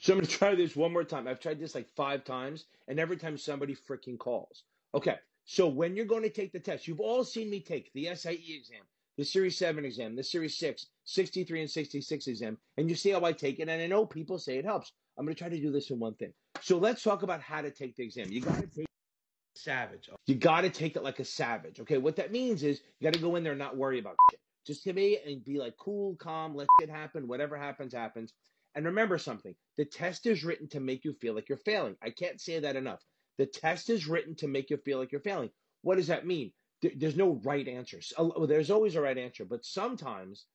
[0.00, 1.28] So I'm going to try this one more time.
[1.28, 4.64] I've tried this like five times, and every time somebody freaking calls.
[4.94, 8.14] Okay, so when you're going to take the test, you've all seen me take the
[8.14, 8.82] SIE exam,
[9.16, 13.24] the Series 7 exam, the Series 6, 63 and 66 exam, and you see how
[13.24, 14.92] I take it, and I know people say it helps.
[15.18, 16.32] I'm going to try to do this in one thing.
[16.62, 18.30] So let's talk about how to take the exam.
[18.30, 18.86] You got to take
[19.54, 20.08] savage.
[20.26, 21.80] You got to take it like a savage.
[21.80, 24.16] Okay, what that means is you got to go in there and not worry about
[24.30, 24.40] shit.
[24.66, 27.28] Just to me and be like cool, calm, let it happen.
[27.28, 28.32] Whatever happens, happens.
[28.74, 31.96] And remember something the test is written to make you feel like you're failing.
[32.02, 33.00] I can't say that enough.
[33.38, 35.50] The test is written to make you feel like you're failing.
[35.82, 36.52] What does that mean?
[36.82, 38.00] There's no right answer.
[38.46, 40.46] There's always a right answer, but sometimes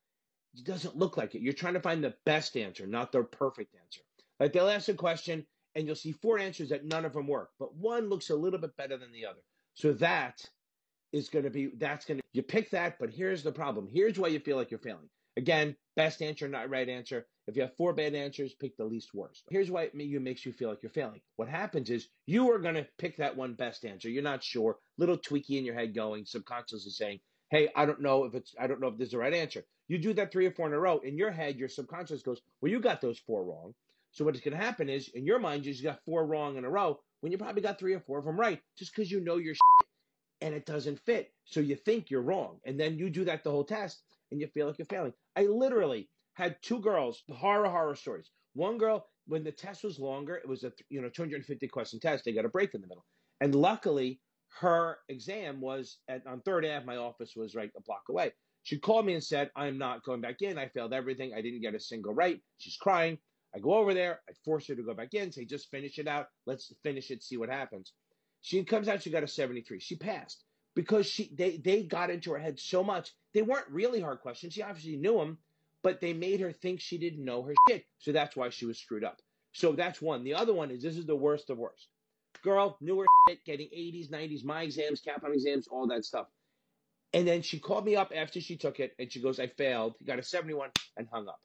[0.55, 1.41] it doesn't look like it.
[1.41, 4.01] You're trying to find the best answer, not the perfect answer.
[4.39, 7.49] Like they'll ask a question and you'll see four answers that none of them work,
[7.59, 9.41] but one looks a little bit better than the other.
[9.73, 10.43] So that
[11.11, 13.87] is going to be, that's going to, you pick that, but here's the problem.
[13.91, 15.09] Here's why you feel like you're failing.
[15.37, 17.25] Again, best answer, not right answer.
[17.47, 19.43] If you have four bad answers, pick the least worst.
[19.49, 21.21] Here's why it makes you feel like you're failing.
[21.35, 24.09] What happens is you are going to pick that one best answer.
[24.09, 27.19] You're not sure, little tweaky in your head going, subconscious is saying,
[27.51, 29.63] hey, I don't know if it's, I don't know if this is the right answer.
[29.87, 30.99] You do that three or four in a row.
[30.99, 33.73] In your head, your subconscious goes, well, you got those four wrong.
[34.11, 36.65] So what's going to happen is, in your mind, you just got four wrong in
[36.65, 39.19] a row when you probably got three or four of them right, just because you
[39.19, 39.87] know your shit
[40.41, 41.31] and it doesn't fit.
[41.43, 44.47] So you think you're wrong, and then you do that the whole test, and you
[44.47, 45.13] feel like you're failing.
[45.35, 48.31] I literally had two girls, horror horror stories.
[48.53, 52.25] One girl, when the test was longer, it was a you know 250 question test.
[52.25, 53.05] They got a break in the middle,
[53.41, 54.21] and luckily
[54.59, 56.85] her exam was at on Third Ave.
[56.85, 58.31] My office was right a block away.
[58.63, 60.57] She called me and said, "I'm not going back in.
[60.57, 61.33] I failed everything.
[61.33, 63.17] I didn't get a single right." She's crying.
[63.55, 66.09] I go over there, I force her to go back in, say, just finish it
[66.09, 66.27] out.
[66.45, 67.93] Let's finish it, see what happens.
[68.41, 69.79] She comes out, she got a 73.
[69.79, 70.43] She passed
[70.75, 73.11] because she they they got into her head so much.
[73.33, 74.53] They weren't really hard questions.
[74.53, 75.37] She obviously knew them,
[75.83, 77.85] but they made her think she didn't know her shit.
[77.99, 79.21] So that's why she was screwed up.
[79.53, 80.23] So that's one.
[80.23, 81.87] The other one is this is the worst of worst.
[82.43, 86.27] Girl knew her shit, getting 80s, 90s, my exams, Kaplan exams, all that stuff.
[87.13, 89.95] And then she called me up after she took it and she goes, I failed,
[90.05, 91.39] got a 71 and hung up.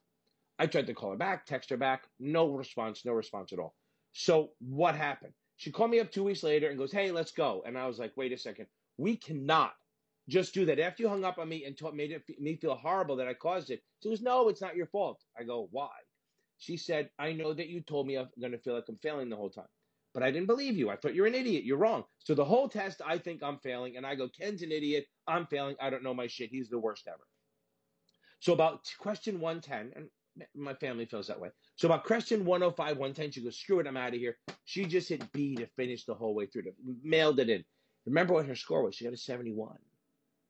[0.59, 3.73] I tried to call her back, text her back, no response, no response at all.
[4.11, 5.33] So what happened?
[5.55, 7.63] She called me up two weeks later and goes, Hey, let's go.
[7.65, 8.67] And I was like, Wait a second.
[9.01, 9.73] We cannot
[10.29, 10.79] just do that.
[10.79, 13.33] After you hung up on me and taught, made it, me feel horrible that I
[13.33, 15.19] caused it, she goes, No, it's not your fault.
[15.37, 15.89] I go, Why?
[16.59, 19.29] She said, I know that you told me I'm going to feel like I'm failing
[19.29, 19.65] the whole time.
[20.13, 20.91] But I didn't believe you.
[20.91, 21.63] I thought you're an idiot.
[21.63, 22.03] You're wrong.
[22.19, 23.97] So the whole test, I think I'm failing.
[23.97, 25.07] And I go, Ken's an idiot.
[25.27, 25.75] I'm failing.
[25.81, 26.51] I don't know my shit.
[26.51, 27.25] He's the worst ever.
[28.39, 30.09] So about question 110, and
[30.55, 31.49] my family feels that way.
[31.75, 34.37] So about question 105, 110, she goes, screw it, I'm out of here.
[34.65, 36.71] She just hit B to finish the whole way through, to,
[37.03, 37.63] mailed it in.
[38.05, 38.95] Remember what her score was?
[38.95, 39.77] She got a 71.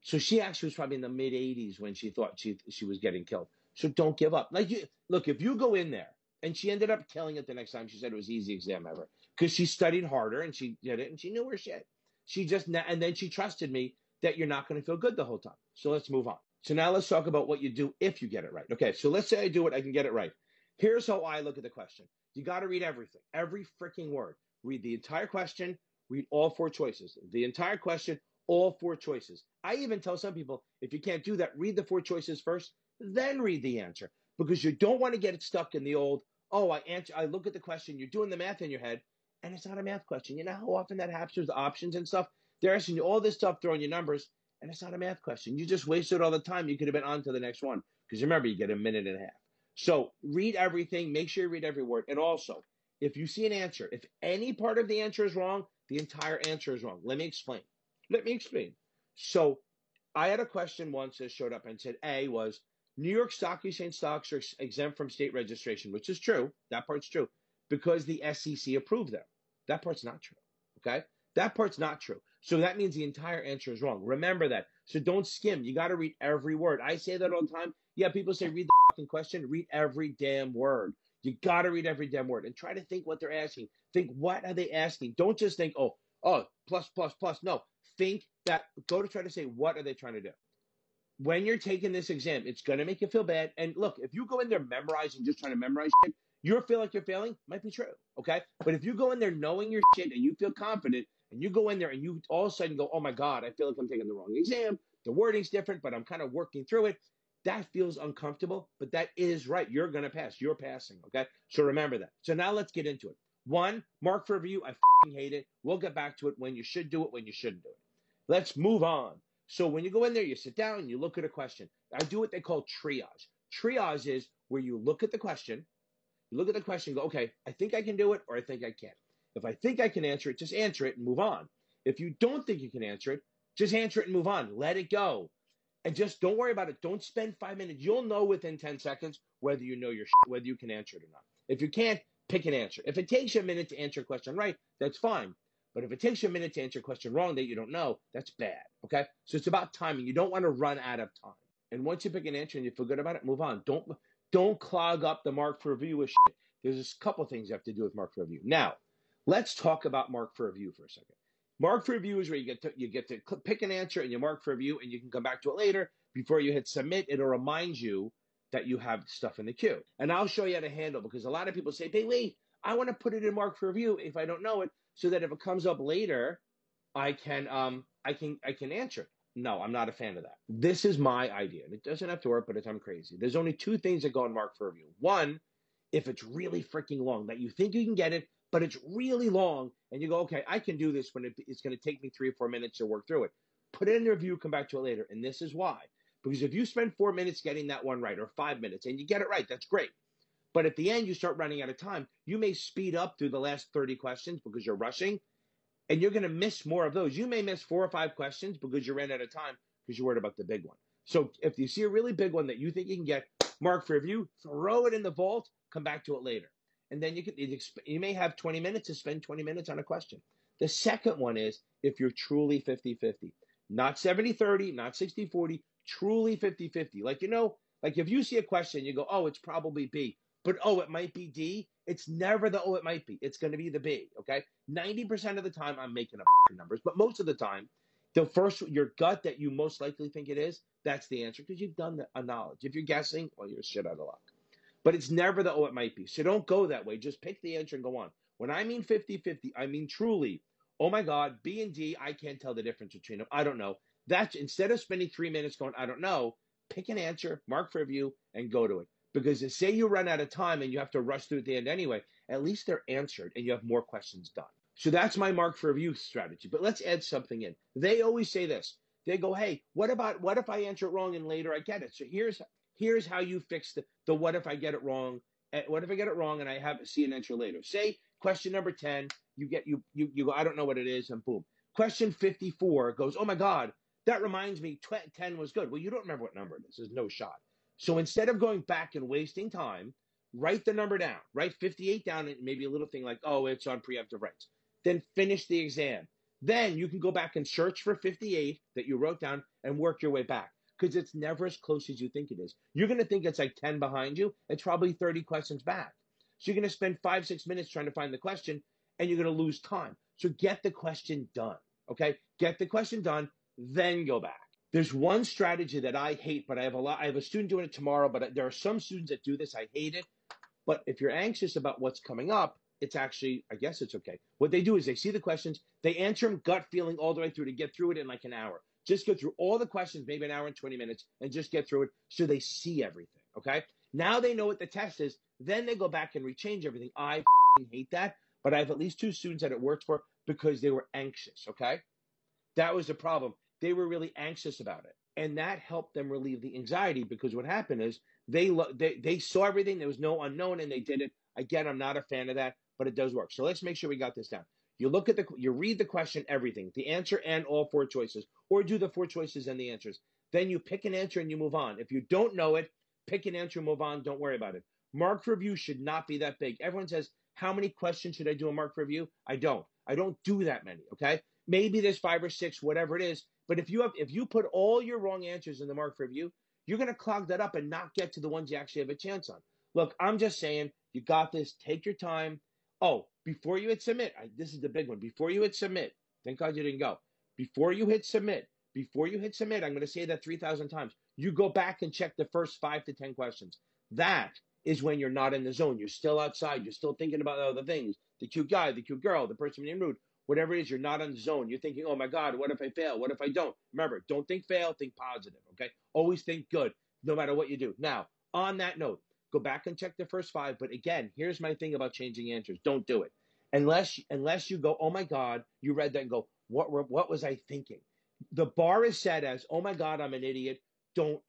[0.02, 3.00] So she actually was probably in the mid 80s when she thought she she was
[3.00, 3.48] getting killed.
[3.76, 4.50] So don't give up.
[4.52, 6.10] Like you look, if you go in there
[6.44, 8.88] and she ended up killing it the next time, she said it was easy exam
[8.90, 9.08] ever
[9.38, 11.86] because she studied harder and she did it and she knew her shit.
[12.26, 15.26] She just and then she trusted me that you're not going to feel good the
[15.26, 15.54] whole time.
[15.74, 16.38] So let's move on.
[16.62, 18.66] So now let's talk about what you do if you get it right.
[18.72, 20.32] Okay, so let's say I do it, I can get it right.
[20.78, 22.06] Here's how I look at the question.
[22.34, 24.36] You got to read everything, every freaking word.
[24.64, 25.78] Read the entire question,
[26.12, 27.18] read all four choices.
[27.32, 29.44] The entire question, all four choices.
[29.64, 32.74] I even tell some people if you can't do that, read the four choices first,
[33.00, 36.22] then read the answer because you don't want to get it stuck in the old,
[36.52, 39.02] oh, I answer, I look at the question, you're doing the math in your head,
[39.44, 40.38] and it's not a math question.
[40.38, 42.28] You know how often that happens with options and stuff?
[42.62, 44.28] They're asking you all this stuff, throwing you numbers,
[44.62, 45.58] and it's not a math question.
[45.58, 46.70] You just wasted all the time.
[46.70, 47.82] You could have been on to the next one.
[48.08, 49.30] Because remember, you get a minute and a half.
[49.76, 51.12] So read everything.
[51.12, 52.04] Make sure you read every word.
[52.08, 52.64] And also,
[53.00, 56.40] if you see an answer, if any part of the answer is wrong, the entire
[56.48, 57.02] answer is wrong.
[57.04, 57.60] Let me explain.
[58.10, 58.74] Let me explain.
[59.16, 59.60] So
[60.16, 62.62] I had a question once that showed up and said A was
[62.96, 66.50] New York Stock Exchange stocks are exempt from state registration, which is true.
[66.70, 67.28] That part's true
[67.70, 69.24] because the SEC approved them.
[69.68, 70.38] That part's not true.
[70.80, 71.04] Okay.
[71.36, 72.22] That part's not true.
[72.40, 74.02] So that means the entire answer is wrong.
[74.02, 74.68] Remember that.
[74.86, 75.62] So don't skim.
[75.62, 76.80] You got to read every word.
[76.82, 77.74] I say that all the time.
[77.98, 79.50] Yeah, people say read the fucking question.
[79.50, 80.94] Read every damn word.
[81.24, 83.68] You got to read every damn word and try to think what they're asking.
[83.94, 85.16] Think what are they asking?
[85.18, 87.40] Don't just think, oh, oh, plus, plus, plus.
[87.44, 87.62] No,
[87.98, 88.64] think that.
[88.88, 90.32] Go to try to say what are they trying to do.
[91.20, 93.52] When you're taking this exam, it's going to make you feel bad.
[93.58, 96.80] And look, if you go in there memorizing, just trying to memorize shit, you feel
[96.80, 97.86] like you're failing, might be true.
[98.18, 98.42] Okay.
[98.66, 101.50] But if you go in there knowing your shit and you feel confident, and you
[101.50, 103.68] go in there and you all of a sudden go, oh my God, I feel
[103.68, 104.78] like I'm taking the wrong exam.
[105.06, 106.98] The wording's different, but I'm kind of working through it.
[107.46, 109.70] That feels uncomfortable, but that is right.
[109.70, 110.40] You're going to pass.
[110.40, 110.98] You're passing.
[111.08, 111.28] Okay.
[111.50, 112.10] So remember that.
[112.22, 113.16] So now let's get into it.
[113.52, 114.64] One, mark for review.
[114.66, 114.76] I
[115.10, 115.48] hate it.
[115.64, 117.78] We'll get back to it when you should do it, when you shouldn't do it.
[118.30, 119.16] Let's move on.
[119.48, 121.70] So when you go in there, you sit down you look at a question.
[121.94, 123.28] I do what they call triage.
[123.62, 125.66] Triage is where you look at the question,
[126.32, 128.42] You look at the question, go, okay, I think I can do it, or I
[128.42, 128.96] think I can't.
[129.36, 131.50] If I think I can answer it, just answer it and move on.
[131.86, 133.22] If you don't think you can answer it,
[133.58, 134.58] just answer it and move on.
[134.58, 135.30] Let it go.
[135.86, 136.78] And just don't worry about it.
[136.82, 137.82] Don't spend five minutes.
[137.82, 141.04] You'll know within 10 seconds whether you know your sh- whether you can answer it
[141.04, 141.24] or not.
[141.50, 142.00] If you can't,
[142.32, 142.82] pick an answer.
[142.86, 145.36] If it takes you a minute to answer a question right, that's fine.
[145.76, 147.72] But if it takes you a minute to answer a question wrong that you don't
[147.72, 148.62] know, that's bad.
[148.86, 149.06] Okay?
[149.26, 150.08] So it's about timing.
[150.08, 151.34] You don't want to run out of time.
[151.72, 153.62] And once you pick an answer and you feel good about it, move on.
[153.66, 153.86] Don't
[154.32, 156.36] don't clog up the mark for review with shit.
[156.64, 158.40] There's a couple things you have to do with mark for review.
[158.44, 158.76] Now,
[159.28, 161.16] let's talk about mark for review for a second.
[161.60, 164.12] Mark for review is where you get to you get to pick an answer and
[164.12, 166.68] you mark for review, and you can come back to it later before you hit
[166.68, 167.06] submit.
[167.08, 168.12] It'll remind you
[168.52, 171.26] that you have stuff in the queue, and I'll show you how to handle because
[171.26, 173.68] a lot of people say, "Hey, Lee, I want to put it in mark for
[173.68, 176.40] review if I don't know it, so that if it comes up later,
[176.96, 180.24] I can um I can I can answer it." No, I'm not a fan of
[180.24, 180.36] that.
[180.50, 183.16] This is my idea, and it doesn't have to work, but it's I'm crazy.
[183.18, 184.88] There's only two things that go in mark for review.
[185.00, 185.40] One,
[185.92, 189.30] if it's really freaking long, that you think you can get it, but it's really
[189.30, 192.04] long, and you go, okay, I can do this when it, it's going to take
[192.04, 193.32] me three or four minutes to work through it.
[193.72, 195.78] Put it in review, come back to it later, and this is why.
[196.24, 199.06] Because if you spend four minutes getting that one right, or five minutes, and you
[199.06, 199.90] get it right, that's great.
[200.54, 202.08] But at the end, you start running out of time.
[202.26, 205.20] You may speed up through the last 30 questions because you're rushing,
[205.90, 207.18] and you're going to miss more of those.
[207.18, 210.06] You may miss four or five questions because you ran out of time because you're
[210.06, 210.78] worried about the big one.
[211.06, 213.26] So if you see a really big one that you think you can get,
[213.60, 216.52] mark for review, throw it in the vault, come back to it later.
[216.92, 217.34] And then you can
[217.86, 220.22] you may have 20 minutes to spend 20 minutes on a question.
[220.60, 223.32] The second one is if you're truly 50-50.
[223.70, 227.04] Not 70-30, not 60-40, truly 50-50.
[227.04, 230.18] Like you know, like if you see a question, you go, "Oh, it's probably B."
[230.44, 231.68] But oh, it might be D.
[231.86, 233.20] It's never the oh, it might be.
[233.22, 234.10] It's going to be the B.
[234.20, 234.44] Okay.
[234.70, 236.26] 90% of the time, I'm making up
[236.56, 237.70] numbers, but most of the time,
[238.14, 241.62] the first, your gut that you most likely think it is, that's the answer because
[241.62, 242.60] you've done the, a knowledge.
[242.64, 244.22] If you're guessing, well, you're shit out of luck.
[244.84, 246.08] But it's never the oh, it might be.
[246.08, 246.98] So don't go that way.
[246.98, 248.10] Just pick the answer and go on.
[248.38, 250.42] When I mean 50 50, I mean truly,
[250.80, 253.28] oh my God, B and D, I can't tell the difference between them.
[253.32, 253.78] I don't know.
[254.12, 256.36] That's instead of spending three minutes going, I don't know,
[256.70, 258.88] pick an answer, mark for review, and go to it.
[259.14, 261.56] Because say you run out of time and you have to rush through at the
[261.56, 264.44] end anyway, at least they're answered and you have more questions done.
[264.76, 266.50] So that's my mark for review strategy.
[266.52, 267.56] But let's add something in.
[267.78, 268.78] They always say this.
[269.06, 271.82] They go, hey, what about what if I answer it wrong and later I get
[271.82, 271.94] it?
[271.94, 272.42] So here's
[272.76, 275.22] here's how you fix the, the what if I get it wrong.
[275.54, 277.64] Eh, what if I get it wrong and I have see an answer later?
[277.64, 279.08] Say question number 10,
[279.38, 281.46] you get you you you go, I don't know what it is, and boom.
[281.76, 283.72] Question 54 goes, oh my God,
[284.06, 284.80] that reminds me,
[285.16, 285.72] 10 was good.
[285.72, 286.76] Well, you don't remember what number it is.
[286.78, 287.36] There's no shot.
[287.78, 289.94] So instead of going back and wasting time,
[290.34, 291.18] write the number down.
[291.34, 294.48] Write 58 down and maybe a little thing like, oh, it's on preemptive rights.
[294.84, 296.08] Then finish the exam.
[296.42, 300.02] Then you can go back and search for 58 that you wrote down and work
[300.02, 302.56] your way back because it's never as close as you think it is.
[302.74, 304.34] You're going to think it's like 10 behind you.
[304.50, 305.92] It's probably 30 questions back.
[306.40, 308.64] So you're going to spend five, six minutes trying to find the question
[308.98, 309.96] and you're going to lose time.
[310.18, 311.58] So get the question done.
[311.92, 312.16] Okay.
[312.40, 314.40] Get the question done, then go back.
[314.74, 317.00] There's one strategy that I hate, but I have a lot.
[317.02, 319.54] I have a student doing it tomorrow, but there are some students that do this.
[319.56, 320.06] I hate it.
[320.66, 324.20] But if you're anxious about what's coming up, it's actually, I guess it's okay.
[324.40, 327.22] What they do is they see the questions, they answer them gut feeling all the
[327.22, 328.62] way through to get through it in like an hour.
[328.88, 331.68] Just go through all the questions, maybe an hour and 20 minutes, and just get
[331.68, 333.22] through it so they see everything.
[333.38, 333.64] Okay.
[333.94, 335.18] Now they know what the test is.
[335.40, 336.90] Then they go back and rechange everything.
[336.98, 337.24] I
[337.72, 340.72] hate that, but I have at least two students that it worked for because they
[340.72, 341.46] were anxious.
[341.50, 341.82] Okay.
[342.56, 344.96] That was the problem they were really anxious about it.
[345.18, 349.44] And that helped them relieve the anxiety because what happened is they, they, they saw
[349.44, 349.78] everything.
[349.78, 351.12] There was no unknown and they did it.
[351.38, 353.32] Again, I'm not a fan of that, but it does work.
[353.32, 354.46] So let's make sure we got this down.
[354.80, 358.26] You look at the, you read the question, everything, the answer and all four choices,
[358.50, 360.00] or do the four choices and the answers.
[360.34, 361.80] Then you pick an answer and you move on.
[361.80, 362.72] If you don't know it,
[363.06, 364.02] pick an answer, move on.
[364.02, 364.64] Don't worry about it.
[364.94, 366.56] Mark review should not be that big.
[366.62, 369.08] Everyone says, how many questions should I do a mark review?
[369.28, 369.66] I don't.
[369.88, 370.82] I don't do that many.
[370.94, 371.22] Okay.
[371.48, 373.24] Maybe there's five or six, whatever it is.
[373.48, 376.06] But if you have if you put all your wrong answers in the mark for
[376.06, 376.32] review,
[376.66, 378.90] you're going to clog that up and not get to the ones you actually have
[378.90, 379.40] a chance on.
[379.74, 381.56] Look, I'm just saying, you got this.
[381.66, 382.40] Take your time.
[382.82, 385.00] Oh, before you hit submit, I, this is the big one.
[385.00, 385.94] Before you hit submit,
[386.26, 387.00] thank God you didn't go.
[387.38, 390.94] Before you hit submit, before you hit submit, I'm going to say that 3,000 times.
[391.18, 393.60] You go back and check the first five to 10 questions.
[393.92, 394.32] That
[394.66, 395.78] is when you're not in the zone.
[395.78, 396.64] You're still outside.
[396.64, 397.98] You're still thinking about other things.
[398.20, 399.98] The cute guy, the cute girl, the person being rude
[400.32, 401.50] whatever it is, you're not on zone.
[401.50, 402.98] You're thinking, oh my God, what if I fail?
[402.98, 403.54] What if I don't?
[403.74, 405.70] Remember, don't think fail, think positive, okay?
[405.94, 406.72] Always think good,
[407.04, 407.76] no matter what you do.
[407.78, 409.02] Now, on that note,
[409.34, 410.56] go back and check the first five.
[410.58, 412.60] But again, here's my thing about changing answers.
[412.64, 413.12] Don't do it.
[413.52, 417.26] Unless unless you go, oh my God, you read that and go, what what was
[417.26, 417.82] I thinking?
[418.32, 420.62] The bar is set as, oh my God, I'm an idiot.
[420.96, 421.20] Don't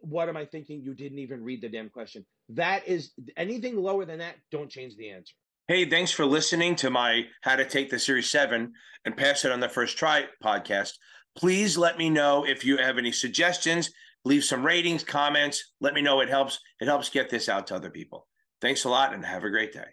[0.00, 0.82] what am I thinking?
[0.82, 2.26] You didn't even read the damn question.
[2.50, 5.32] That is anything lower than that, don't change the answer.
[5.68, 8.72] Hey, thanks for listening to my How to Take the Series 7
[9.04, 10.92] and Pass It on the First Try podcast.
[11.36, 13.90] Please let me know if you have any suggestions.
[14.24, 15.72] Leave some ratings, comments.
[15.80, 16.60] Let me know it helps.
[16.80, 18.28] It helps get this out to other people.
[18.60, 19.88] Thanks a lot and have a great day.